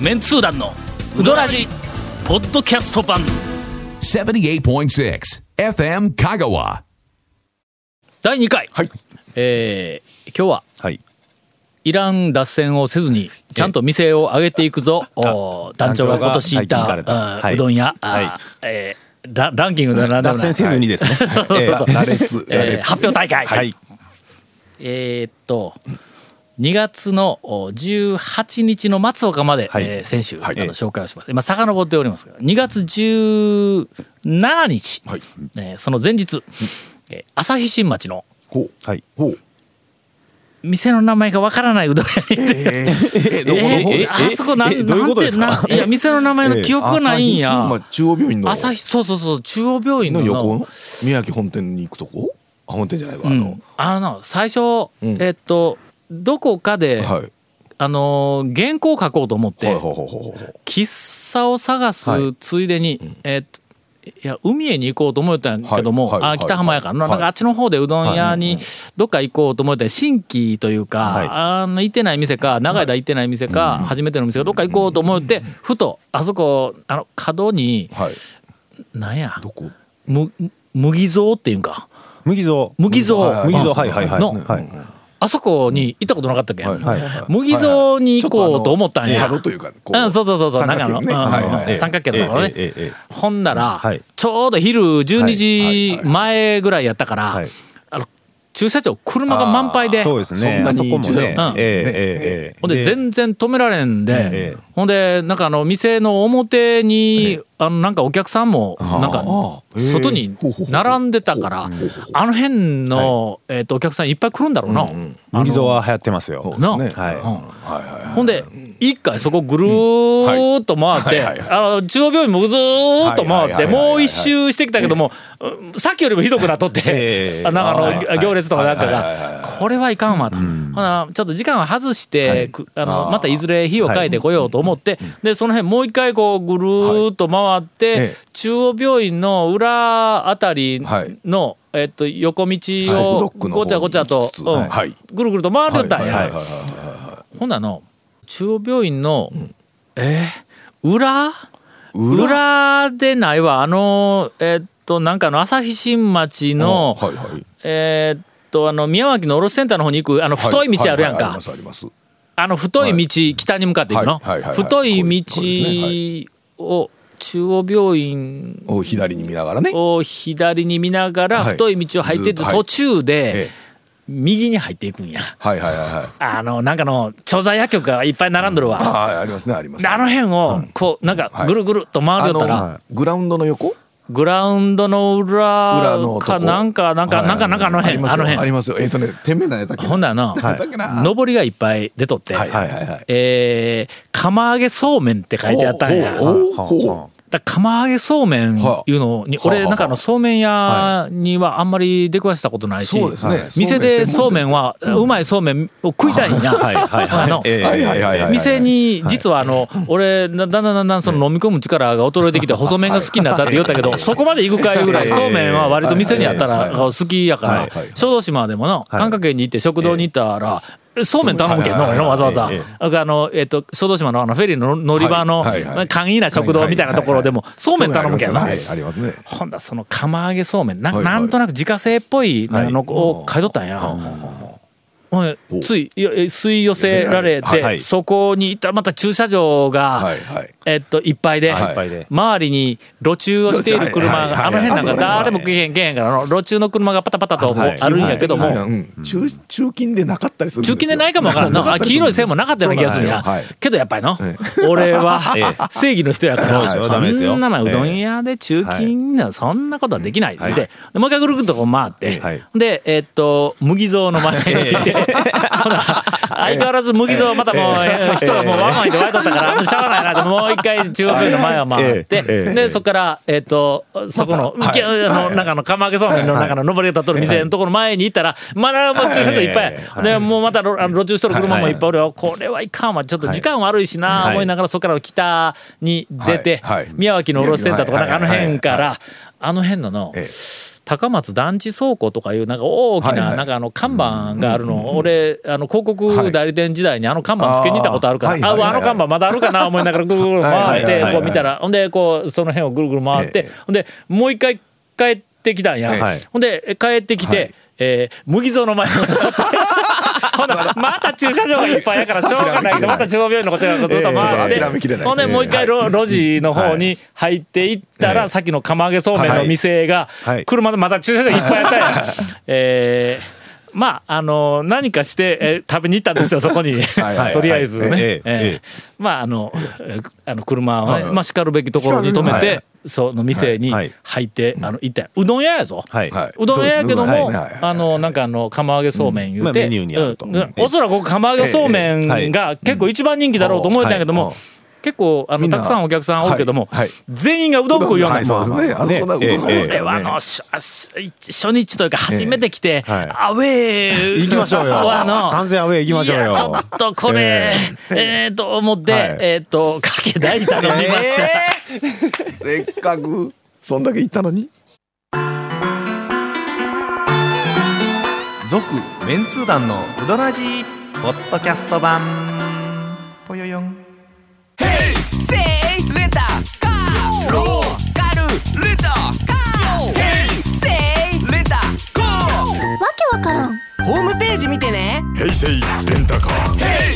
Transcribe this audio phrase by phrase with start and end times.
[0.00, 0.74] メンツー団の
[1.18, 1.66] ウドラジ
[2.26, 3.20] ポッドキャスト版
[4.00, 5.20] 78.6
[5.56, 6.82] FM Kagawa.
[8.20, 8.90] 第2回、はい。
[9.36, 11.00] えー今日ははい。
[11.84, 18.30] いらん脱線をせずにちゃんと店を上げていくぞ、お団長が今年行ったはいうどん屋、あはい
[18.62, 21.10] えーラランキングで脱線せずにですね。
[21.58, 22.82] えー。
[22.82, 23.74] 発表大会、はい。
[24.78, 25.74] えーっと
[26.60, 29.84] 2月のお18日の松岡まで、はい。
[29.84, 30.60] えー先週、はい。
[30.60, 31.30] あの紹介をします。
[31.30, 33.86] 今遡っておりますが2月17
[34.68, 35.20] 日、はい。
[35.58, 36.42] えーその前日、
[37.10, 38.70] えー朝日新町のほう。
[38.84, 39.04] はい。
[39.16, 39.38] ほう。
[40.62, 44.18] 店の名前がわからないうどん屋に行って、えー、え、どこの方えですか？
[44.24, 45.46] ーあそこなんえどういうことですか？
[45.46, 48.50] なんてないや店の名前の記憶がないんや、朝日新町中央病院の。
[48.50, 50.66] 朝日そうそうそう中央病院のの横の？
[51.04, 52.34] 宮城本店に行くとこ？
[52.66, 53.26] あ、本店じゃないわ。
[53.26, 53.34] あの。
[53.34, 54.90] うん、あのな最初、ん。
[55.20, 55.78] えっと
[56.10, 57.32] どこかで、はい。
[57.78, 60.54] あのー原稿を書こうと思って、はいはいはいはいはい。
[60.64, 62.34] 喫茶を探すはい。
[62.40, 63.60] ついでに、えーっと
[64.06, 68.56] いや海へに行こうと思ったんやけども、はいはいあ北浜やからな,、んかあっちの方でうどん屋に
[68.96, 71.28] どっか行こうと思って新規というか、はい。
[71.28, 78.12] あの行ってない店か長い間行ってない店か、初めての店かどっか行こうと思ってふとあそこあの角にはい。
[78.96, 79.40] なんや？
[79.42, 79.72] どこ？
[80.06, 80.32] む
[80.72, 81.88] 麦蔵っていうんか
[82.24, 82.70] 麦蔵。
[82.78, 84.20] 麦蔵、はい麦蔵、はいはいはい。
[84.20, 84.32] の。
[84.44, 84.68] はい。
[85.26, 86.80] あそこに行ったことなかったっけ、はい。
[86.80, 87.00] はい。
[87.28, 89.20] 麦蔵に行こうと思ったんや。
[89.22, 89.98] 角というか、こう。
[89.98, 91.04] ん、そうそうそうそう、三なんかあの、ん。
[91.04, 91.42] はい。
[91.44, 91.64] はい。
[91.66, 91.76] はい。
[91.76, 92.72] 三角形のところね。
[93.10, 94.02] ほんなら、はい。
[94.14, 96.04] ちょうど昼12時はい。
[96.04, 97.42] 前ぐらいやったから、
[98.52, 100.02] 駐車場車が満杯で。
[100.02, 100.64] そうですね。
[100.72, 101.36] そこもね。
[101.36, 102.60] うん。
[102.62, 104.62] ほんで全然止められんで、ええ。
[104.72, 109.24] ほんでなんかあの店の表に、あのなんかお客さんもなんか
[109.78, 110.36] 外に
[110.68, 111.70] 並んでたから、
[112.12, 114.82] あの辺の、えっとお客さんいっぱい来るんだろうな。
[114.82, 114.94] あの
[115.32, 116.54] 麦蔵は流行ってますよ。
[116.58, 116.78] な。
[118.14, 118.44] ほんで
[118.78, 125.10] 一回そこぐるーっと回って、あの中央病院もずーっと回ってもう一周してきたけども、
[125.40, 138.16] うんさっきよりもひどくなっとって、なんかあの、行列とかなんかがこれはいかんわと、ほなちょっと時間を外して、くあのまたいずれ日を変えてこようと思って、でその辺もう一回こうぐるーっと回って、ええ。
[138.32, 140.80] 中央病院の裏あたり
[141.24, 142.58] の、えっと、横道
[142.94, 144.30] をごちゃごちゃと
[145.12, 146.30] ぐるぐると回りよったんや。
[147.38, 147.82] ほんなの
[148.26, 149.30] 中央病院の、
[149.94, 151.32] えー裏？
[151.94, 152.24] 裏？
[152.24, 153.62] 裏でないわ。
[153.62, 157.46] あのえーっとなんかあの朝日新町の、はいはい。
[157.64, 161.26] えーっとあの宮脇の卸センターの方に行くあの太い道あるやんか。
[161.26, 161.86] ありますあります。
[162.38, 169.70] あの太い道、北に向かって行くの、太い道を中央病院を左に見ながらね。
[169.74, 171.52] を左に見ながらはい。
[171.52, 172.54] 太い道を入ってってずっとはい。
[172.56, 173.66] 途中でええ。
[174.08, 175.20] 右に入っていくんや。
[175.20, 176.06] はいはいはいはい。
[176.18, 179.88] あのなんかの調剤薬局がいっぱい並んどるわ、はいありますねありますね。
[179.88, 183.74] であの辺をこうなんかぐるぐるっと回りよったら、あのグラウンドの横？
[184.08, 188.76] グラウンドの裏かなんかなんかはいなんかなんかあの辺あの辺ありますよ。
[188.78, 189.86] えっとね店名何やったっけ？
[189.86, 191.02] ほんならな、何やったっけな？
[191.02, 193.04] 上りがいっぱい出とって、はいはいはいはい。
[193.08, 196.14] えー釜揚げそうめんって書いてあったんや。
[197.28, 198.60] だ釜揚げそうめんい。
[198.60, 203.00] うのに、俺なんかあのそうめん屋にはあんまり出くわしたことないし、
[203.56, 206.54] 店でそうめんはうまいそうめんを食いたいんや。
[208.30, 220.62] 店に実はあの俺だんだんだんだんその飲み込む力が衰えてきて細麺が好きになったって言ったけどそこまで行くかいうぐらいそうめんは割と店にあったら好きやから小豆島でもの感覚園に行って食堂に行ったら
[221.04, 222.48] そうめん頼むけんのわざわざ。
[222.52, 225.88] えあのえっと小豆島のあのフェリーの乗り場のはい。
[225.88, 228.40] 簡易な食堂みたいなところでもそうめん頼むけんの。
[228.40, 229.12] はいありますね。
[229.24, 230.80] ほんだらその釜揚げそうめん。
[230.80, 233.80] なんとなく自家製っぽいのを買い取ったんや。
[235.10, 240.54] ほんでつい吸い寄せられてそこに行ったらまた駐車場が、はいはい。
[240.66, 241.54] えっといっぱいで、
[242.10, 248.46] 周りに路中をしている車があの辺なんか誰も来へん来へんからあの路中の車がパタパタとはいあるんやけども、
[249.02, 250.64] 中中金でなかったりする。
[250.64, 251.52] 中金でないかもわからん。
[251.52, 253.24] のあ黄色い線もなかったような気がするんや、
[253.60, 254.16] けどやっぱりの、
[254.68, 260.54] 俺は え正義の人やからそんなまあうどん屋で中金なそんなことはできない、はい。
[260.54, 262.42] ででもう一回ぐるぐるっとこう回って、はい。
[262.54, 264.38] でえっと麦蔵の前に
[264.72, 264.95] 行って、
[266.28, 274.82] 相変わらず麦蔵またもうえー人がもうワンワンで湧いとったからしょうがないなってもう一回中国の前を回って、でそこからえっとそこの、はい。
[274.82, 280.04] あのなんかあの釜揚げそうめんの中の上りが立っとる店のところの前に行ったらまだもう駐車場いっぱい、はい。
[280.04, 281.72] でもうまた路中しとる車もい。
[281.72, 283.04] っぱいおるよ、これはいかんわ。
[283.04, 284.34] ちょっと時間悪いしな、はい。
[284.34, 286.62] 思いながらそこから北に出て、
[286.94, 288.98] 宮脇の卸センターとかなんかあの辺から、はい。
[289.38, 294.96] あの辺のの、ええ高松団地倉庫とかいうなんか大きないなんかあの看板があるの。
[294.96, 298.48] 俺あの広告代理店時代にあの看板つけに行ったことあるから。
[298.48, 301.56] あああの看板まだあるかな思いながらぐるぐる回ってはいこう見たら。
[301.56, 303.40] ほんでこうその辺をぐるぐる回って。
[303.40, 303.50] ええ。
[303.66, 304.60] ほんでもう一回
[304.96, 305.90] 帰ってきたんや。
[305.90, 307.36] はいほんで帰ってきはい。
[307.36, 308.92] てえー麦蔵の前に
[310.36, 313.88] ほんなまた駐車場がいっぱいやからしょうがないけどまた中央病院のこちらの？
[313.88, 314.10] こと回
[314.46, 318.28] ってほんでもう一回路路地の方に入っていったら、はい。
[318.28, 320.44] さっきの釜揚げそうめんの店が、はい。
[320.44, 322.04] 車でまた駐車場いっぱいやったんや。
[322.46, 323.36] えー
[323.72, 327.32] まああの何かして、えー食べに行ったんですよそこに、はい。
[327.34, 328.22] とりあえずね、
[328.98, 331.02] まああのえーあの車をね、はい。
[331.04, 335.84] はいまあしかるべきところに止めて、その店にはい入って、あの行ったうどん屋やぞ。
[336.38, 340.26] うどん屋やけども、あのなんかあの釜揚げそうめん言うて、まあメニューにあると。
[340.26, 340.36] うん。
[340.36, 340.54] うん。
[340.58, 344.34] おそらく釜揚げそうめんが結構一番人気だろうと思えたんやけども、はい。
[344.86, 346.86] 結構あのたくさんお客さんおるけども、はい。
[346.86, 346.90] はい。
[347.08, 348.74] 全員がうどん食うようなはいそうですね。
[348.74, 353.10] あそこなうどんええですこれはあの初初日というか初めて来て、えはい。
[353.12, 354.14] アウェー。
[354.18, 354.74] 行きましょうよ。
[354.86, 356.34] はの完全アウェー行きましょうよ。
[356.34, 357.56] ちょっとこれ
[357.90, 359.16] えー、と思って、はい。
[359.20, 361.55] えっ、とかけ大頼みました、
[362.36, 364.48] せっかくそんだけ行ったのに。
[368.48, 368.64] 続
[369.06, 370.64] メンツー団のウドラジー
[371.02, 372.00] ポッドキャスト版。
[373.26, 373.76] ぽよよん。
[382.78, 383.58] わけわからん。
[383.84, 385.02] ホームページ見てね。
[385.16, 386.58] 平成レンタカー。
[386.58, 386.95] セイ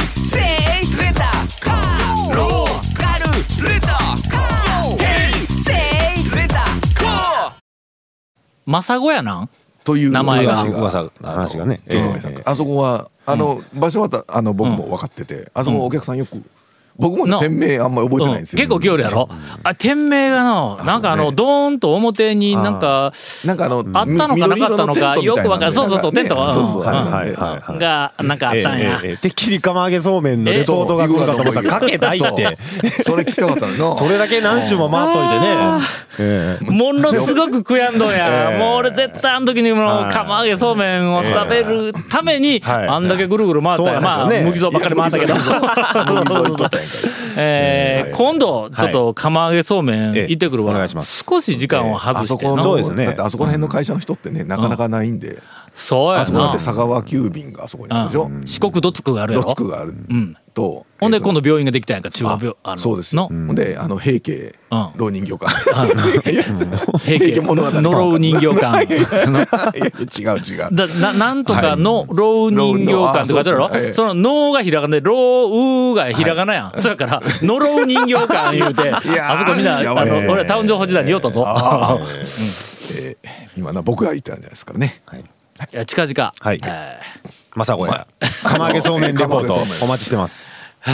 [8.71, 9.49] マサゴやなん？
[9.85, 10.55] という名前が。
[10.55, 10.79] 話が。
[10.79, 11.81] 噂話がね。
[11.87, 16.43] ええあそこはあの場所はたあの僕も分かっててあそこお客さんよく
[16.99, 18.57] 僕も店名あんまり覚えてないんですよ。
[18.59, 19.03] 結構来よる。
[19.03, 19.29] やろ、
[19.63, 21.37] あ店名がのなんかあのね。
[21.37, 23.13] ドーンと表になんか
[23.47, 26.53] なんかあのあったのかなかったのかよくわかるそうそうそうテントは。
[26.53, 27.79] そうそうはいあのはいはいはい。
[27.79, 32.59] がなんかあったんや、ええええてっきり釜揚げそうめんのレポートが来るかと思ったらかけないって。
[33.05, 33.95] それ聞きたかったの。
[33.97, 35.57] それだけ何周も回っといてね。
[36.19, 38.59] ええものすごく悔やんどんや、 ええ。
[38.59, 40.13] もう俺絶対あの時にもうはい。
[40.13, 42.89] 釜揚げそうめんを食べるために、はい。
[42.89, 45.35] あんだけぐるぐる回ったんや、そうまあ麦蔵ばっかり回ったけど
[47.37, 51.25] えー今度ちょっと釜揚げそうめんええ行ってくるわ、お願いします。
[51.25, 53.07] 少し時間をあ外しての、そうですね。
[53.07, 55.39] だってあそこら辺の会社の人ってねなかなかないんで
[55.75, 56.21] そうやな。
[56.23, 58.25] あそこだって佐川急便があそこにあるでしょ？
[58.25, 58.43] うん。
[58.47, 59.93] 四国どつくがあるやドろツクがある。
[59.93, 60.37] ん。
[60.53, 63.29] とほんでえっと今度病院ができたんやんか中央病ああのそうですよ。
[63.31, 63.47] の？
[63.47, 64.89] ほんであの平家うん。
[64.97, 65.49] 老人形館。
[66.99, 67.31] 平家。
[67.35, 68.83] 家物語呪う人形館。
[70.21, 70.69] 違う違う。
[70.75, 78.91] だななんとかの老人形館って書いてあるやろ、老あその「能」がひらがなで「老う」がひらがなやん、そうやから「呪う人形館」言うて
[79.23, 81.47] あそこみんなあの俺タウン情報時代に言おったぞ。
[82.93, 85.03] えー今な僕が言ったんじゃないですからね。
[85.13, 85.17] い。
[85.17, 85.23] や
[85.87, 86.61] 近々、はい。
[86.65, 87.01] え
[87.55, 88.07] まさごや。
[88.45, 89.55] 釜揚げそうめんレポート。
[89.85, 90.47] お待ちしてます。
[90.85, 90.91] そ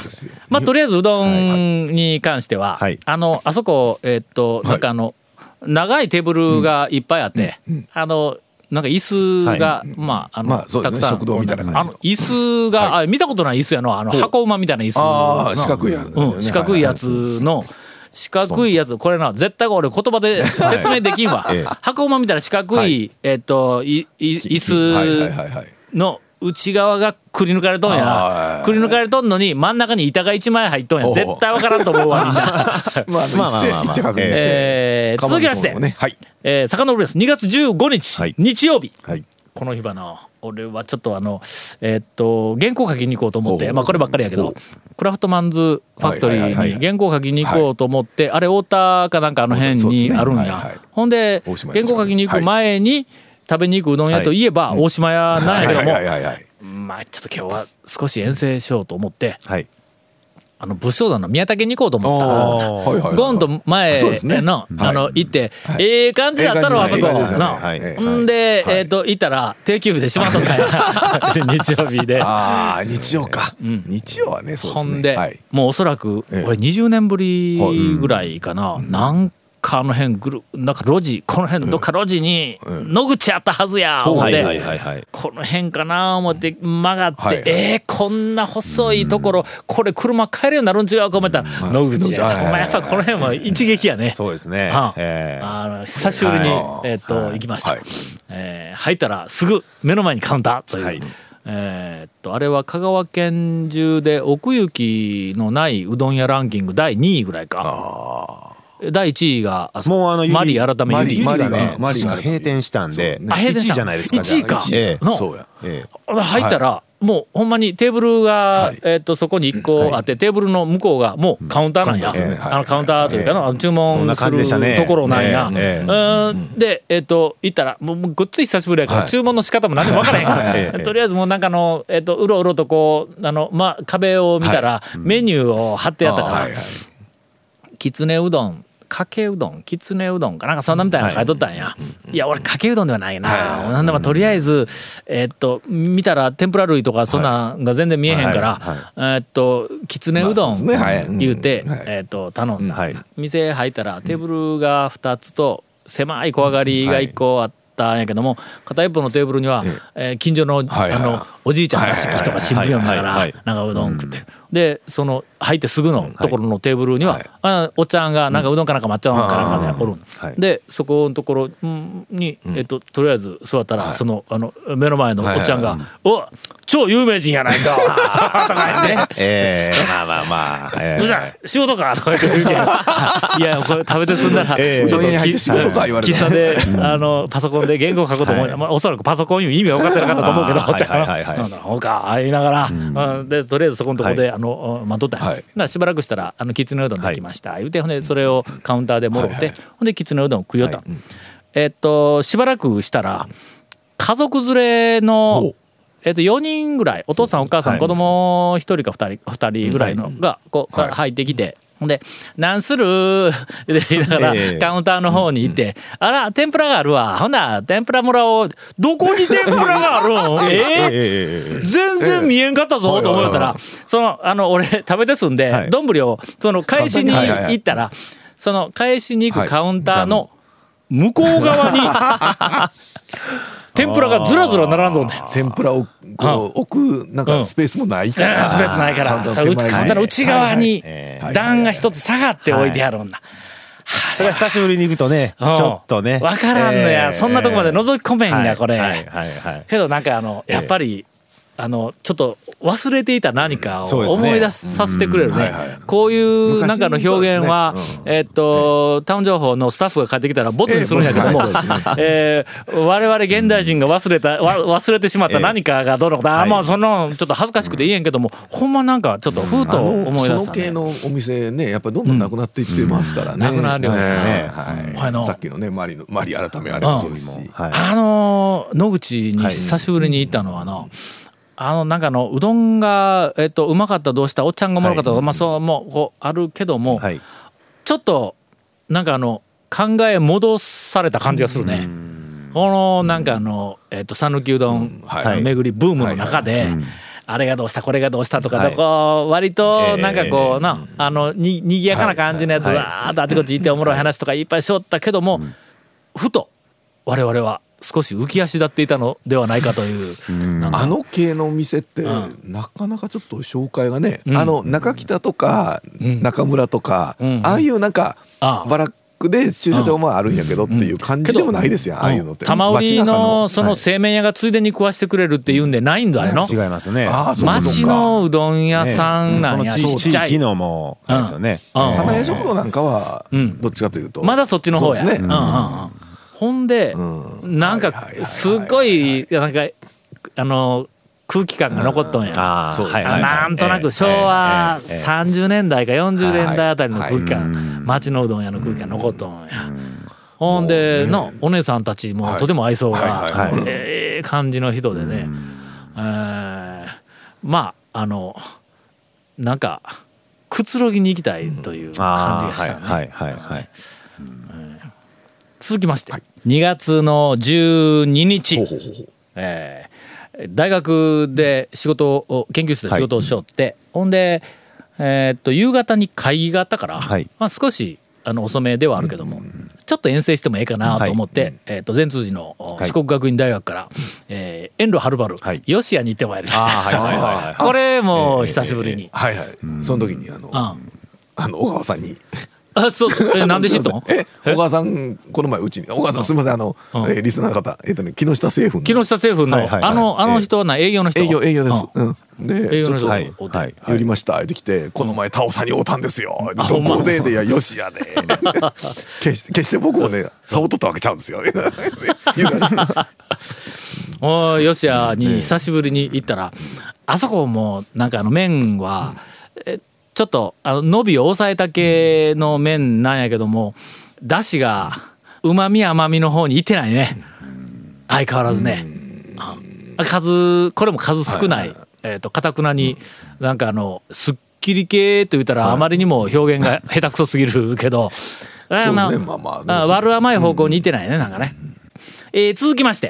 [0.00, 0.32] うですよ。
[0.32, 2.98] ーまあとりあえずうどんに関しては、はい。
[3.04, 5.14] あのあそこえっとなんかあの、
[5.62, 7.58] 長いテーブルがいっぱいあって、
[7.92, 8.36] あの
[8.70, 11.10] なんか椅子が、まああの、まあたくさん。
[11.10, 17.64] 食堂みたいな感じ椅子が、あ見たことない椅子やのあの箱馬みたいな椅子あー四角いやつうん、四角いやつの
[18.16, 21.46] 四角いやつこれな絶対俺言葉で説明できんわ。
[21.50, 21.64] ええ。
[21.82, 25.66] 箱馬みたいな四角い、えっといい椅はいはい子はいはい。
[25.92, 28.64] の内側がくり抜かれとんあやー。
[28.64, 31.12] くり抜かれとんのに真ん中に板が一枚入っとんや。
[31.12, 32.42] 絶対わからんと思うわみんな。
[33.06, 34.14] まあまあまあまあ。
[34.16, 36.16] えー続きまして、ねはい。
[36.42, 37.18] えー、遡ります。
[37.18, 38.34] 2月15日、はい。
[38.38, 38.92] 日曜日。
[39.02, 39.24] はい。
[39.54, 41.40] この日はな俺はちょっとあの
[41.80, 44.54] えーっと原稿書きに行こうと思ってまあこればっかりやけど
[44.96, 50.42] クラフトマンズファクトリーに原稿書きに行こうと思ってあれ太田かなんかあの辺にあるんや。
[50.44, 50.78] ねはいはい。
[50.90, 53.06] ほんで原稿書きに行く前に
[53.48, 54.42] 食べに行くうどん屋とい。
[54.44, 55.92] えば大島屋なんやけども。
[56.62, 59.36] まあちょっと今日は少し遠征しようと思って。
[59.44, 59.66] はい。
[60.58, 62.26] あの武将団の宮武に行こうと思った。
[62.26, 64.40] はいはいはいゴンと前そうですね。
[64.40, 64.88] の、はい。
[64.88, 67.38] あの行って、ええ感じだったろあそこええ感じでしたね。
[67.38, 67.78] なはい。
[67.82, 68.76] ええんで、はい。
[68.78, 70.54] えっ、と行ったら定休日でしまっとった。
[70.54, 72.22] ん や日曜日で。
[72.22, 73.54] ああ日曜か。
[73.60, 74.92] 日曜はねそうですね。
[74.92, 75.38] ほんで、はい。
[75.50, 76.44] もうおそらくええ。
[76.46, 77.58] 俺20年ぶり
[78.00, 79.32] ぐらいかな、なん
[79.66, 84.36] かあの辺ぐるなんか路地この辺のどっか路地に野口あったはずや思って。
[85.10, 92.28] この辺かな思って曲がって、えー、こんな細いところこれ車帰るようになるん違うか思ったら野口や、
[92.66, 94.10] っぱこの辺も一撃やね。
[94.10, 94.70] そうですね。
[94.70, 94.94] は
[95.42, 95.68] あ。
[95.68, 96.88] の久しぶりに、はい。
[96.88, 97.80] えーっと、行きました、はい。
[98.28, 101.00] えー入ったらすぐ目の前にカウンターという、はい。
[101.46, 108.35] えーっとあれは香川県中で奥行きのないうどん屋ランキング第2位ぐらいか
[108.92, 111.24] 第1位がもうあの、マリー改めマリーユリ。
[111.24, 113.68] がね、マリーが閉店したんで、あ閉店した。
[113.68, 114.16] 1位じゃないですか。
[114.16, 116.22] 1位か。
[116.22, 118.80] 入ったら、もうほんまにテーブルが、はい。
[118.82, 125.50] えっとそこに1個あって、テーブルの向こうがもうカウンターなんや、あのカウンターというかの注文するところなんや、
[126.56, 129.08] でえっ、と行ったらもうもうごっつい久しぶりやから、はい。
[129.08, 136.48] 注文の仕方も何も分からへんから、ええとりあえずもうなんかの、えっとうろうろとこうあの、まあ、壁を見たら、メニューを貼ってやったから、
[137.86, 141.76] きつねうどんかけうどんきつねうどんかなんかそんなみたいなの書いとったんや、
[142.12, 144.66] い、や俺かけうどんではないな、なんでもとりあえず
[145.06, 148.60] えーっと見たら天ぷら類とかそんなんが全然見えへんから、
[148.96, 150.66] えーっときつねうどん
[151.18, 152.96] 言うて、うえーっと頼んだ、はい。
[153.16, 159.64] 店入ったらテーブルが2つと狭い小上がりが1個あったんやけども片一方のテーブルには、
[159.94, 160.66] えー近所の,、はい。
[160.66, 160.92] はい。
[160.92, 164.18] あのおじいちゃんが式とか新聞読みながらなんかうどん食って。
[164.18, 170.34] る、でその入ってすぐのところのテーブルには、あおっちゃんがなんかうどんかなんか抹茶かなんかでおるんはい。
[170.40, 172.06] でそこのところん。
[172.10, 176.24] に、えっと、とりあえず座ったら、そのあの目の前のおっちゃんが「お
[176.64, 177.76] 超有名人やないか!
[178.48, 179.14] 」とか言って。
[179.18, 180.72] ええまあまあまあ。
[180.80, 181.04] ええ。
[181.04, 181.94] うざい仕事か？
[181.94, 182.60] とか言って言うけど。
[183.38, 186.12] いやこれ食べて済んだら、ええうどん屋に入って仕事か言われて。
[186.12, 191.48] 喫茶で、あのパソコンで言語を書こうと思う、まあ、おそらくパソコンいう意味は分かってなかったと思うけどおっちゃんははい。
[191.48, 193.28] はいはいはいなんだほうか言いながら、うん。
[193.28, 195.68] でとりあえずそこのとこで、あの待っとったはい。
[195.68, 200.82] しばらくしたら「あのきつねうどんできました」言うてほんでそれをカウンターでもろって、ほんできつねうどん食いよった、
[201.54, 203.28] えっとしばらくしたら
[203.98, 205.54] 家族連れの
[206.02, 207.80] えっと4人ぐらいお父さんお母さん、はい。
[207.80, 210.90] 子供1人か2人二人ぐらいのがこう、はい。
[210.90, 212.00] 入ってきてほんで
[212.36, 213.30] 「なんする?
[213.66, 214.58] 」で言いながら、ええ。
[214.58, 217.18] カウンターの方に行って「あら天ぷらがあるわ。
[217.18, 220.48] ほな天ぷらもらおう」どこに 天ぷらがあるん？
[220.50, 223.00] え全然見えんかったぞ。
[223.02, 223.54] と思ったら
[223.86, 225.70] そのあの俺食べてすんではい。
[225.70, 227.90] 丼をその返しに行ったら
[228.36, 229.48] その返しに行はい。
[229.48, 230.30] くカウンターの
[230.88, 231.80] 向こう側に
[233.76, 235.28] 天ぷらがずらずら並んどんだよ。
[235.32, 239.10] 天ぷらをこう置くなんかスペースもないかあらースペースないから。
[239.10, 243.20] カウンタさーの内側にええ段が一つ下がって置いてあるんだ。
[244.16, 245.48] それは久しぶりに行くとね、ちうん。
[245.50, 246.18] ょっとね。
[246.20, 248.78] わからんのや、ええそんなとこまで覗き込めんが、これ。
[248.80, 249.24] はいはいは
[249.58, 249.64] い。
[249.68, 251.04] けどなんかあのやっぱり、
[251.58, 255.42] あのちょっと忘れていた何かを思い出させてくれるね。
[255.42, 255.78] はいはい。
[255.86, 258.16] こういうなんかの表現は、昔そうですね。
[258.16, 261.42] えっとタウン情報のスタッフが帰ってきたらボツにするんやけども、
[261.98, 270.38] えー我々現代人が忘れたわ忘れてしまった何かがどうのこうのあまあそのちょっと恥ずかしくて言えんけどもほんまなんかちょっとふうとあの思い出したね。
[270.40, 274.50] その系のお店ねやっぱりどんどんなくなっていってますからね、なくなりますねえ
[274.94, 277.70] えあのはい、さっきのねマリのマリ改めあれもそうですし、はい。
[277.72, 280.88] あの野口に久しぶりに行ったのはの、
[281.56, 287.20] あのなんかのうどんが、えっと、うまかったどうしたおっちゃんがおもろかったとか、まあそうもうこうあるけども、はい。
[287.84, 288.36] ちょっと
[288.88, 291.88] なんかあの考え戻された感じがするね。
[292.52, 295.42] このなんかあのえっと讃岐うどんはい。
[295.42, 296.68] 巡りブームの中で。
[297.28, 298.76] あれがどうしたこれがどうしたとか、はい。
[298.76, 302.76] こう割とええなんかこうな、あのににぎやかな感じのやつはい。
[302.76, 305.40] わーっとあちこち行っておもろい話とかいっぱいしょったけども、
[306.16, 306.48] ふと
[307.04, 310.16] 我々は少し浮き足立っていたのではないかという、
[310.72, 312.04] あの系のお店って、
[312.44, 314.36] なかなかちょっと紹介がね、うん。
[314.36, 316.22] あの中北とかん。
[316.22, 317.42] 中村とか、うん。
[317.44, 318.68] ああいうなんかああ。
[318.68, 322.44] バラックで駐車場もあるんやけどっていう感じでもないですよ、ああいうのって。
[322.44, 323.76] 玉売りのそのはい。
[323.76, 327.08] 製麺屋がついでに食わしてくれるっていうんでないんだあれの違いますね。
[327.08, 330.28] 町かのうどん屋さんなんや、その地ちっちゃい。
[330.28, 331.58] 地域のもですよね。
[331.74, 331.82] うん。
[331.92, 333.58] 花屋食堂なんかはん。
[333.60, 334.96] どっちかというと、まだそっちの方や。
[334.96, 335.26] そうですね。
[335.26, 335.38] うんうん。
[335.38, 335.40] う
[335.86, 335.90] ん
[336.38, 337.58] ほんで、ん。
[337.58, 337.92] なんか
[338.24, 339.66] すごいなんか
[340.36, 340.86] あの
[341.26, 342.32] 空気感が残っとんや。
[342.84, 343.04] うですね。
[343.04, 343.22] はいはいはい。
[343.22, 349.48] なんとなく昭和30年代か40年代あたりの空気感、町のうどん屋の空気が残っとんや。
[350.36, 353.26] ほんでのお姉さんたちもとても愛想が
[353.66, 355.26] ええ感じの人でね、
[355.96, 356.86] えー
[357.42, 358.36] まああの
[359.38, 359.80] なんか
[360.50, 362.80] くつろぎに行きたいという感じがしたね。
[365.56, 365.56] はいはいはい。
[365.56, 365.56] はい。
[365.60, 366.12] 続きまして、
[366.46, 368.66] 2月の12日ほ
[369.36, 369.96] えー
[370.50, 374.42] 大学で仕事を研究室で仕事をしよって、ほんで、
[374.98, 377.28] えーっと夕方に会議があったから、はい。
[377.38, 379.40] まあ、少しあの遅めではあるけども、
[379.86, 383.88] ちょっと遠征してもええかなと思って、えーっと善通寺の四国学院大学から、
[384.28, 385.62] えー遠路はるばるはい。
[385.62, 386.80] 吉谷に行ってまいりました。
[386.80, 387.56] はいはいはいはい。
[387.64, 389.08] これも久しぶりに。
[389.12, 389.48] はいはい、
[389.82, 390.54] その時にあの、うん。
[390.54, 392.14] あの小川さんに
[392.76, 393.10] あそう。
[393.34, 395.86] え なんで知ったのえ小川さんこの前うちに。
[395.86, 396.52] 小川さんすみません。
[396.52, 397.02] あの、うん。
[397.04, 398.84] えーリスナーの方えっ、とね木下製粉の。
[398.84, 399.90] 木下製粉の、はいはいはい。
[399.92, 402.16] あのあの人はな営業の人営業営業です、うん。
[402.40, 402.46] うん。
[402.46, 404.40] で営業の人ちょっとはいおはい寄りました。
[404.42, 406.38] って来て、この前タオさんに会うたんですよ。
[406.54, 406.96] どほんま？
[406.96, 408.00] こででいやよしやで。
[409.20, 411.40] 決して決して僕もね差を取ったわけちゃうんですよ。
[412.36, 413.08] 言うてました
[414.20, 416.52] おいよしやに久しぶりに行ったら、
[417.06, 419.20] あそこもなんかあの麺は、え
[420.16, 423.74] ちょっとあの伸びを抑えた系の麺なんやけども
[424.22, 424.92] だしが
[425.42, 427.18] うまみ甘みの方にいってないね。
[428.08, 428.86] 相変わらずね。
[429.98, 432.96] あ数これも数少ないえっとかたくなに
[433.40, 438.10] なんかあのすっきり系と言ったらあまりにも表現が下手くそすぎるけど。
[438.70, 438.96] あそうね。
[438.96, 441.54] まあまあまああ悪甘い方向にいってないねなんかね。
[442.38, 443.08] えー続きまして、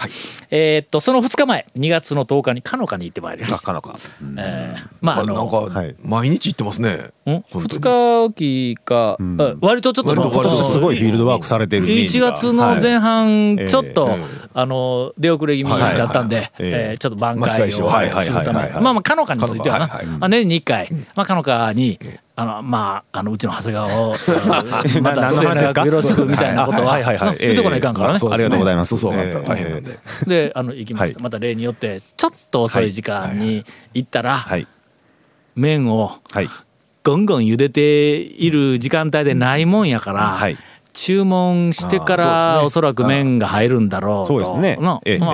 [0.51, 3.73] えーっとその2日前2月の10日にかのかに行ってまいりました。
[3.73, 3.99] なかなか。
[4.39, 5.97] えーまああなんのか、はい。
[6.01, 6.93] 毎日行ってますね。
[6.93, 6.97] ん？
[7.27, 7.67] 本当に。
[7.67, 12.33] 2日おきか、あ割とちょっとすごいフィールドワークされてるイメージ1が。
[12.33, 19.87] 月の前半はいちょっと、ええあの出遅れ気味だったんで、はいえーちょっと挽回をするためはいはいまあまあかのかについてはな、
[20.19, 21.99] まあ、年に1回、まあ、かのかに
[22.39, 24.15] あのまああのうちの長谷川を
[25.01, 25.87] また何の話ですか？
[25.87, 27.39] よろしくみたいなことははいはいはい。
[27.39, 28.19] 言うとこないかんからね。
[28.31, 29.43] ありがとうございますそうそう、ええ。
[29.43, 29.99] 大変なんで。
[30.27, 31.23] であの行きました、はい。
[31.23, 33.65] また例によってちょっと遅い時間に
[33.95, 34.69] 行ったら、はい。
[35.55, 36.49] 麺をはい。
[37.03, 40.59] ゴンゴン茹でている時間帯でないもんやから、はい。
[40.93, 44.27] 注文してからおそらく麺が入るんだろうと。
[44.27, 44.77] そうですね。
[44.79, 45.33] のま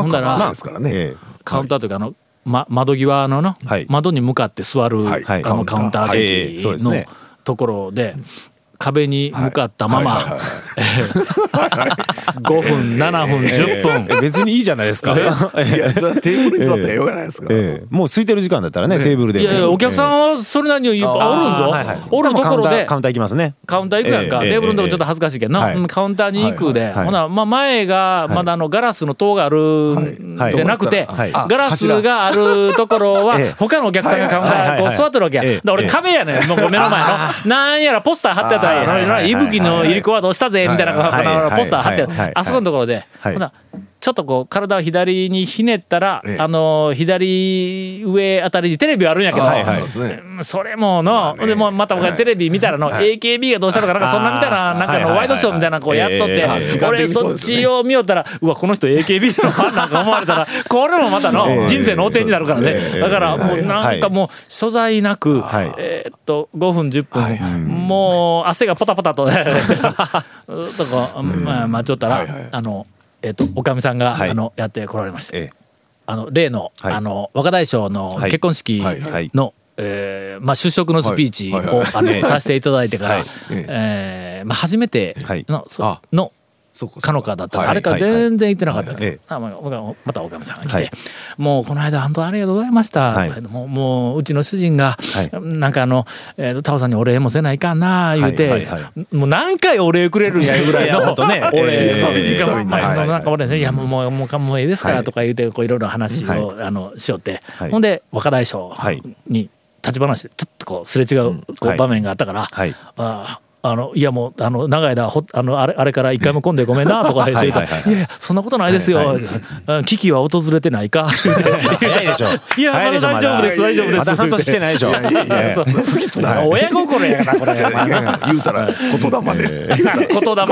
[0.00, 0.90] あほんだら、まあですからね。
[0.92, 2.14] えカウンターというかあの、
[2.46, 3.86] ま、窓際のの、はい。
[3.90, 5.24] 窓に向かって座る、はい。
[5.26, 6.58] あのカウンター。
[6.58, 7.04] 席の
[7.44, 8.14] ところで
[8.78, 10.20] 壁に向かったまま。
[12.42, 14.16] 5分7分10分。
[14.18, 15.12] え別にいいじゃないですか。
[15.12, 17.48] いや、テーブルに座ったらよくないですか。
[17.50, 17.86] ええ。
[17.90, 19.42] もう空いてる時間だったらね、テーブルで。
[19.42, 21.98] いやいやお客さんはそれなりにおるんぞ、はいはい。
[22.10, 22.84] おるところで。
[22.84, 23.54] カウンター行きますね。
[23.66, 24.50] カウンター行くやんか、ええ。
[24.52, 27.04] テーブルのとこちょっと恥ずかしいけどな、カウンターに行くで、はい。
[27.06, 30.52] ほな、まあ、前がまだあのガラスの塔があるんはい。
[30.54, 31.30] でなくて、はい。
[31.32, 33.54] あガラスがあるところはええ。
[33.58, 35.44] 他のお客さんがカウンターこう座ってるわけや。
[35.44, 35.60] ええ。
[35.64, 37.08] で俺ええ壁やねん、もう目の前の。
[37.46, 40.92] なんやらポスター貼ってたはいはいはいぶきの入り子はどうしたぜみたいな
[41.50, 43.52] ポスター貼ってあそこのところで、はいほな
[44.06, 46.38] ちょっとこう体を左にひねったら、ええ。
[46.38, 49.82] あの左上あたりにテレビあるんやけど、はいはい。
[50.44, 65.74] それもの、でもうまた僕がテレビ見たらの、AKB がどうしたのかなんかそんなみたいななんかのワイドショーみたいなこうやっとって、俺にそっちを見よったらうわこの人 AKB のファンなんか思われたら これもまたのええ人生の汚点になるからね、ええだからもうなんかもう所在なく、はい。
[65.78, 72.86] えーっと5分10分、もう汗がポタポタと とかまあまあちょったら、あの
[73.26, 74.30] えーっとおかみさんが、はい。
[74.30, 75.38] あのやってこられまして。
[75.38, 75.50] え
[76.08, 76.94] あの例の,、はい。
[76.94, 78.30] あの若大将のはい。
[78.30, 78.80] 結婚式
[79.34, 81.66] の、えーまあ、出職のスピーチを、はい。
[81.66, 81.76] はい。
[81.76, 82.18] はい。
[82.18, 83.24] あのさせていただいてから、はい。
[83.50, 85.44] えーまあ、初めてはい。
[85.48, 86.32] の,
[86.76, 87.00] か。
[87.00, 87.12] か。
[87.12, 87.70] のかだったら、はい。
[87.70, 89.00] あれから全然行ってなかった、はい。
[89.00, 89.20] はいええ。
[89.28, 90.90] あまあまたおかみさんが来て、はい。
[91.38, 93.40] もうこの間本当ありがとうございました、はい。
[93.40, 95.30] もうもううちの主人が、はい。
[95.42, 96.04] なんかあの、
[96.36, 98.66] えー、タオさんにお礼もせないかんな言うて、
[99.12, 101.14] もう何回お礼くれるんやいうぐらいの。
[101.16, 102.00] お礼ええ。
[102.00, 103.60] の時間行くたびにまあはいはいなんか俺ねい。
[103.60, 107.70] やもうもうもうもういいですからとか言うてこういろいろ話を、あのしよって、はい。
[107.70, 109.02] ほんで若大将はい。
[109.28, 109.48] に
[109.82, 111.78] 立ち話でちょっとこうすれ違うこうはい。
[111.78, 112.74] 場面があったから、はい。
[112.96, 117.60] ああのいやもうあの長い間ほあのあれあれから一回も混んでごめんなとか言っていた。
[117.60, 117.92] はいはいはいい。
[117.92, 119.20] やいやそんなことないですよ、はい
[119.66, 121.08] あ危機は訪れてないか？
[121.08, 122.26] 早いでしょ。
[122.56, 123.96] いやまだ大丈夫です大丈夫です。
[123.98, 124.90] まだ半年来てないでしょ。
[124.90, 125.66] ええそう。
[126.48, 127.54] 親心やからこれ。
[128.26, 129.66] 言うたら言霊で。
[129.66, 130.46] 言うたら。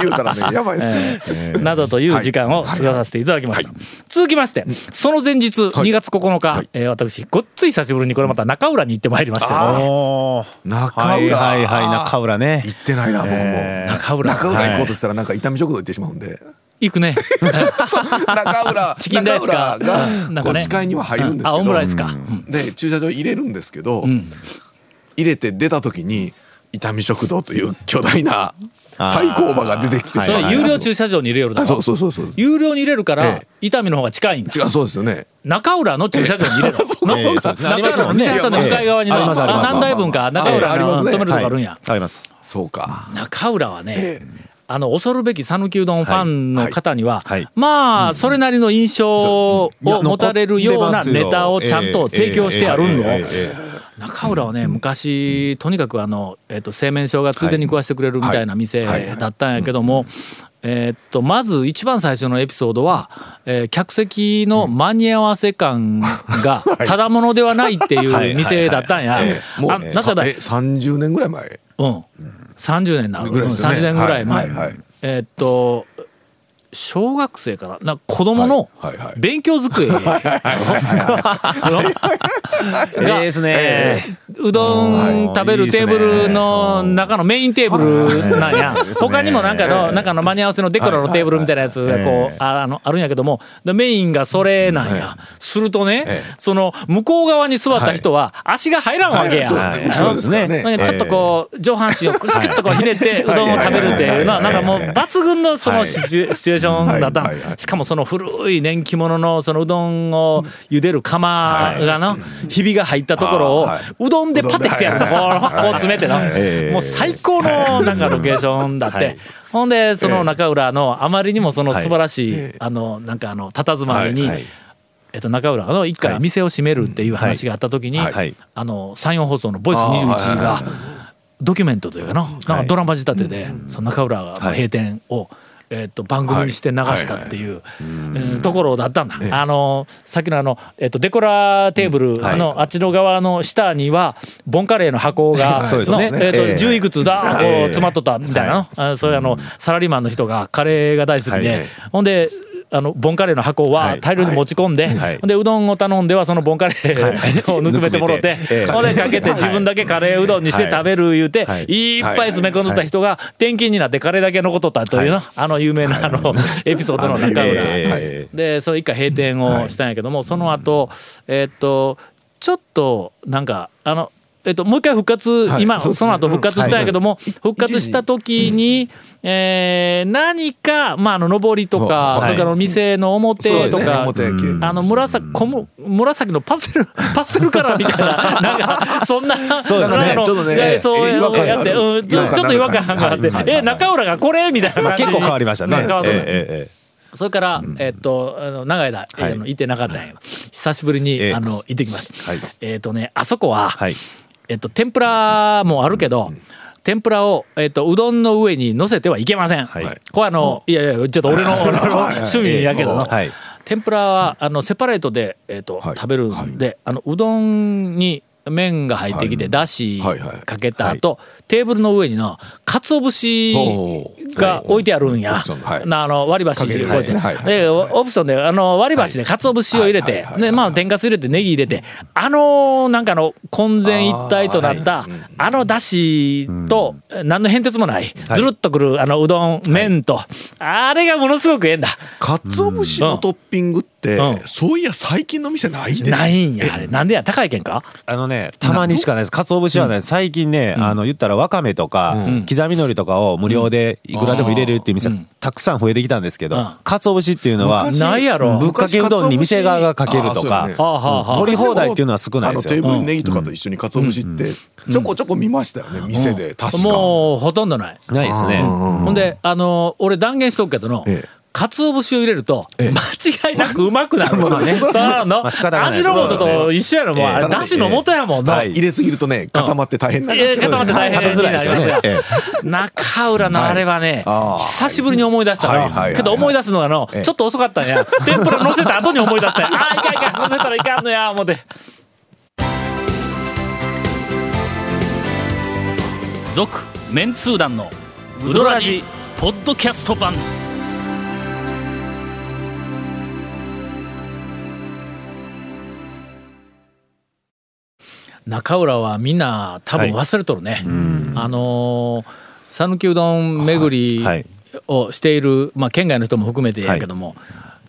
[0.00, 1.52] 言うたらね、やばいですね。
[1.62, 3.70] などという時間を過ごさせていただきました。
[4.08, 10.68] 続きまして、その前日、2月9日、えー私、ごっつい久しぶりにこれまた中浦に行ってまいりましてですね、おー。
[10.68, 11.36] 中はい浦。
[11.36, 12.62] はいはい、中浦ね。
[12.64, 13.36] 行ってないな、僕も。
[13.36, 16.40] えー中浦中浦行こうとしたらなんか伊丹食堂行ってしまうんで。
[16.80, 17.14] 行くね。
[17.40, 19.78] 中浦、 チキンライスが
[20.42, 22.06] こう視界には入るんですあ、けどオムライスか。
[22.06, 24.26] うんで駐車場入れるんですけど、ん
[25.16, 26.32] 入れて出た時に
[26.72, 28.54] 伊丹食堂という巨大な
[28.96, 31.80] 対抗馬が出てきてそれ有料駐車場に入れよるだあそ。
[31.82, 34.52] そうそうそう有料に入れるからええ、伊丹の方が近いんだ。
[34.54, 35.26] 違うそうですよね。
[35.44, 36.78] 中浦の駐車場に入れろ。
[37.02, 41.10] 中浦の店下の向かい側に何台分か中浦のありますね。
[41.10, 41.78] 止めるとこあるんや。
[41.86, 42.32] あります。
[42.42, 43.08] そうか。
[43.14, 44.26] 中浦はね、え
[44.68, 47.40] あの恐るべき讃岐うどんファンの方には、はい。
[47.42, 47.48] はい。
[47.54, 53.02] まあそれなりの印象を持たれるようなネタをちゃんと提供してあるんよ。
[53.04, 53.10] ええ。
[53.10, 53.26] ええ。
[53.30, 53.71] ええ
[54.08, 58.84] 中浦はね昔とにかくあの、えっと製麺所がついでに食わしてくれるみたいな店
[59.16, 60.06] だったんやけども。
[60.64, 63.10] えっとまず一番最初のエピソードは、
[63.46, 69.20] えー客席の間に合わせ感が ただものではないっていう店だったんや。
[69.22, 71.60] ええもうあなんかだえ30年ぐらい前。
[71.78, 72.04] ううん
[72.56, 73.30] 30年なね。
[73.30, 74.46] 30年ぐらい前、
[75.02, 75.84] えーっと
[76.74, 78.70] 小学生かななんか子供の
[79.18, 79.88] 勉強机
[82.96, 84.16] がですね。
[84.38, 88.74] うどん食べるテーブルの中のメインテーブルなんや。
[88.98, 95.16] 他にもなんかの、なんかの間に合わせのデコロのテーブルみたいなやつがこう、ああの、あるんやけども、でメインがそれなんや。
[95.38, 99.48] するとねえ、その、向こう側に座った人は足が入らんわけや。
[99.48, 99.56] ちょ
[100.94, 107.58] っとこう、上半身をキュッとこうひねってうどんを食べるっていうのは、なんかもう抜群のそのシチュシチュエーションだったはいはいはい。
[107.58, 112.16] しかもその古い年季物のそのうどんを茹でる釜がの、
[112.48, 119.18] ひびが入ったところをうどんでパテしてやると、こう、詰めての、ええもう最高のなんかロケーションだって。
[119.52, 124.42] ほんで、その中浦のあまりにもその素晴らしい、あの、なんかあの、佇まいに、はい。
[125.12, 128.12] えっと、中浦の一回店を閉めるっていう話があった時に、はい。
[128.12, 128.34] はい。
[128.54, 130.62] あの山陽放送の「ボイス21が
[131.42, 132.22] ドキュメントというかな。
[132.22, 135.28] なんかドラマ仕立てで、その中浦の閉店を、
[135.72, 139.16] えっと番組にして流したっていう、えーところだったんだ。
[139.30, 146.56] あのさっきのあの、えっとデコラテーブルのあっちの側の下にはボンカレーの箱が、のえっとええ。
[146.56, 151.66] 10いくつだこう詰まっとったみたいなの、あそういうあのサラリーマンの人がカレーが大好きで、はい。
[151.92, 152.28] ほんで
[152.74, 155.18] あのボンカレーの箱は大量に持ち込んで、はい。
[155.18, 158.72] でうどんを頼んではそのボンカレーをぬくめてもろて、ええ。
[158.72, 161.64] ほんでかけて自分だけカレーうどんにして食べる言うて、はい。
[161.64, 166.32] い、っぱい詰め込んでた人が転勤になってカレーだけ残っとったというの、あの有名なあの
[166.64, 170.88] エピソードの中裏、えでそれ一回閉店をしたんやけども、その後
[171.26, 171.98] えーっと
[172.40, 174.10] ちょっとなんかあの。
[174.44, 175.94] えっと、もう一回復活、今はいそうですね。
[175.94, 178.88] その後復活したんやけども、復活した時に、
[179.22, 182.22] えー何か、まあ、あの上りとか、はい。
[182.22, 184.02] それから店の表とか、
[184.60, 189.98] あの紫こむ紫のパステルパステルカラーみたいななんかそんなそうですね。
[189.98, 191.48] なんかのちょっとねでそう違和感がある。
[191.48, 193.44] やって、うん、ちょっと違和感があって、はい。
[193.46, 195.08] え中浦がこれみたいな感じに。
[195.08, 195.76] 結構変わりましたね。
[195.76, 196.82] 変わったえええ
[197.14, 202.10] それから、えっと、あの長い間、えーあの行ってなかったんやけど、久しぶりに、ええあの行ってきます。
[202.26, 202.40] はい。
[202.62, 203.96] えっとね、あそこは、はい
[204.52, 206.30] えっと、天ぷらもあるけど、
[206.82, 209.64] 天ぷらを、えっと、うどんの上に乗せてはいけません。
[209.64, 210.00] はい。
[210.12, 213.30] これあの、いやいや、ちょっと俺の、 趣味やけどの、はい。
[213.64, 215.96] 天ぷらはあのセパレートで、えっとはい。
[215.96, 220.02] 食べるんで、あのうどんに麺が入ってきて、だし
[220.44, 221.18] かけた後、
[221.52, 223.54] テーブルの上にな鰹節
[224.36, 231.84] が置いてあるんや、あの割り箸かけるこうやって、はいはいでオプションであの割り箸で鰹節を入れて、はいはいはいでまあ天かす入れてネギ入れて
[232.14, 240.20] あのなんかの混然一体となったあ,、のだしと、何の変哲もない、ずるっとくるあのうどん麺と、
[240.58, 241.88] あれがものすごくええんだ。
[242.18, 244.40] かつお節のトッピングって、うん。
[244.46, 246.06] そういや最近の店ないで。
[246.06, 246.86] すないんやあれ。
[246.86, 247.84] なんでや高いけんか？
[248.06, 249.30] あのね、たまにしかないです。
[249.30, 252.14] 鰹節はね、最近ね、あの、言ったらわかめとか、
[252.48, 258.58] 刻み海苔とかを無料でいくらでも入れるっていう店、たくさん増えてきたんですけどうん、鰹節っていうのは、昔ないやろ。
[258.58, 260.68] ぶっかけうどんに店側がかけるとか
[261.36, 262.74] 取り放題っていうのは少ないですよ。
[262.74, 264.52] テーブルにネギとかと一緒にかつお節って
[264.88, 266.54] ちょこちょこ見ましたよね、店で。
[266.54, 266.88] 確か。
[266.88, 267.98] もうほとんどない。
[268.08, 268.62] ないですね。
[268.62, 272.88] ほんで、あの俺断言しとくけどの、ええ鰹節を入れると、間
[273.50, 274.36] 違いなくうまくなる。
[274.36, 274.74] まあね。
[274.76, 277.24] そうなの味の素と一緒やろ、もう。
[277.26, 277.32] ええ。
[277.32, 278.54] あれ、だしの素やもんな。
[278.54, 278.72] はい。
[278.72, 281.36] 入れすぎるとね固まって大変になります固まって大変になります。
[281.36, 282.00] 食べづらいですよね。
[282.04, 282.20] え
[282.64, 285.74] 中浦のあれはね、久しぶりに思い出したの。
[285.74, 287.22] はいはいはいはいけど思い出すのがの、ええ。
[287.22, 288.04] ちょっと遅かったんや。
[288.24, 289.78] 天ぷら乗せた後に思い出したんや。
[289.78, 291.58] ああ、いかんいかん、乗せたらいかんのや、思って。
[296.54, 297.90] 続、メンツー団の
[298.44, 299.02] ウドラジ、
[299.38, 300.34] ポッドキャスト版。
[308.46, 310.84] 中浦はみんな多分忘れとるね。
[311.34, 312.24] あの
[312.72, 314.46] 讃岐うどん巡りはい。
[314.88, 317.36] をしている、まあ、県外の人も含めてやけども、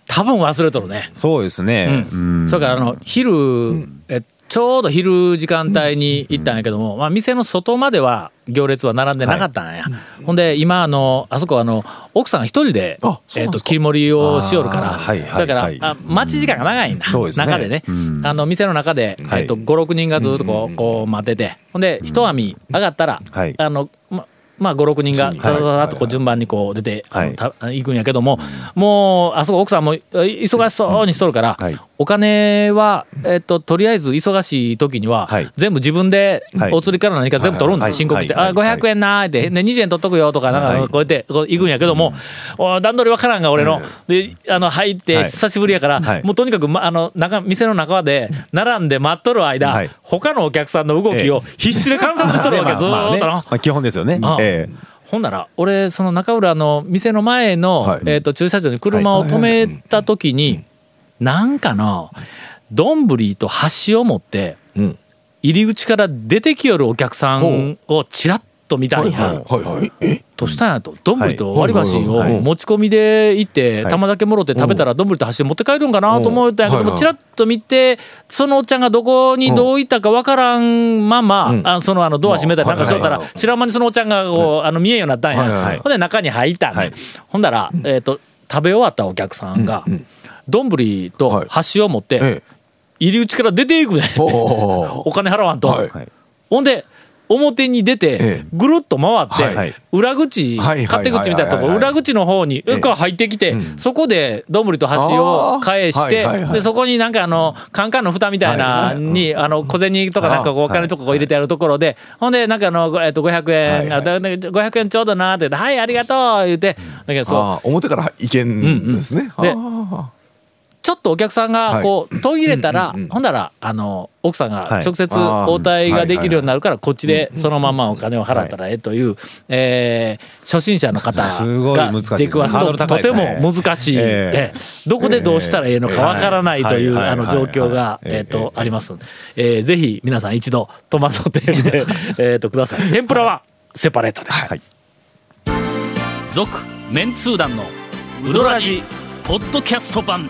[0.05, 1.09] 多分忘れとるね。
[1.13, 2.05] そうですね。
[2.11, 2.47] うん。
[2.49, 4.21] それからあの昼、え
[4.53, 9.83] ちょうど昼時間帯に行ったんやけども、まあ、店の外までは行列は並んでなかったんや、
[10.27, 12.99] ほんで今あのあそこあの奥さん一人で
[13.35, 14.83] えっと切り盛りをしよるから。
[14.89, 15.79] はいはいそれから、はい。
[15.81, 17.47] あ待ち時間が長いんだ、そうですね。
[17.47, 18.21] 中でね、うん。
[18.23, 19.41] あの店の中で、はい。
[19.41, 21.57] えっと56人がずっとこう,、こう待ってて。
[21.71, 23.55] ほんで一網上がったら、はい。
[23.57, 24.27] あのま
[24.59, 25.37] まあ56人がはい。
[25.37, 28.39] ザザザとこう順番にこう出て行くんやけども
[28.75, 31.77] もうあそこ奥さんもい忙しそうにしとるからはい。
[31.97, 35.49] お金はえっととりあえず忙しい時にははい。
[35.55, 36.71] 全部自分ではい。
[36.71, 37.93] お釣りから何か全部取るんだはい。
[37.93, 38.53] 申告して「あはい。
[38.53, 38.77] はい。
[38.77, 40.87] 500円な」って「で20円取っとくよ」とかなんかはい。
[40.87, 42.13] こうやって行くんやけども
[42.57, 43.81] お段取りわからんが俺の。
[44.07, 45.23] であの入ってはい。
[45.25, 46.23] 久しぶりやからはい。
[46.23, 49.89] もうとにかくまあの中店の中で並んで待っとる間はい。
[50.01, 53.19] 他のお客さんの動きを必死で観察しとるわけ ずっとな。
[53.19, 53.45] ま。
[53.49, 54.69] あ基本ですよねああえ。
[55.05, 58.01] ほんなら俺その中浦の店の前の、はい。
[58.05, 60.63] えー、と駐車場に車を止めた時に、
[61.19, 62.11] なんかの
[62.71, 64.99] 丼と箸を持ってうん。
[65.43, 69.19] 入り口から出てきよるお客さんをちらっと見たんや。
[69.19, 69.37] はい。
[69.63, 70.23] はいえ？
[70.35, 70.95] としたんやと。
[71.03, 72.41] 丼と割り箸をはいはいはい。
[72.41, 73.91] 持ち込みで行ってはい。
[73.91, 77.99] 玉だけもろって食べたら丼と箸で持って帰るんかなと思ったんやけどはいはいもちらっと見て
[78.29, 81.67] そのおっちゃんがどこにどう行ったかわからんままうん。
[81.67, 83.37] あそのあのドア閉めたりなんかしとったらはいはい。
[83.37, 85.75] 知らん間にそのおっちゃんがこうあの見えんようになったんはいはいはい。
[85.75, 86.77] やほんで中に入ったんや。
[86.77, 86.93] はい。
[87.27, 88.19] ほんだらえっと
[88.51, 89.83] 食べ終わったお客さんが
[90.47, 92.53] 丼と箸を持ってええ
[92.99, 95.67] 入り口から出ていくね お金払わんと。
[95.67, 96.07] はいはい。
[96.49, 96.85] ほんで
[97.29, 102.79] 表に出えてえぐるっと回って、裏口、勝手口みたいなとこ裏口の方に、ええ。
[102.79, 113.91] が入ってきて、そこで丼と箸を返して、でそこになんかあのカンカンの蓋みたいなに、あの小銭とかなんかこうお金とかこう入れてあるところで、ほんでなんかあの、ごえっと500円、はいはい。
[113.91, 119.31] あだだ500円ちょうどなって言って「はいありがとう」言ってだけどそう表からいけんですね
[120.83, 129.15] ちょっとお客さんがこう途切れたら、ほんならあの奥さんが直接応対ができるようになるからこっちでそのままお金を払ったらええという、
[129.47, 132.09] えー初心者の方すごいが難しい。
[132.09, 133.39] です出くわすととて高いですね。
[133.41, 134.03] も難しい、ええ。
[134.03, 134.89] ええ。
[134.89, 137.09] どこでどうしたらええのかわからないというはい。
[137.11, 139.05] あの状況がえーとありますので、
[139.37, 141.85] えーぜひ皆さん一度戸惑ってみて
[142.19, 142.91] えーとください。
[142.91, 143.43] 天ぷらは
[143.73, 144.31] セパレートで。
[144.31, 144.61] はい。
[146.33, 146.51] 続
[146.91, 147.63] メンツー団の
[148.29, 148.83] ウドラジ
[149.23, 150.29] ポッドキャスト版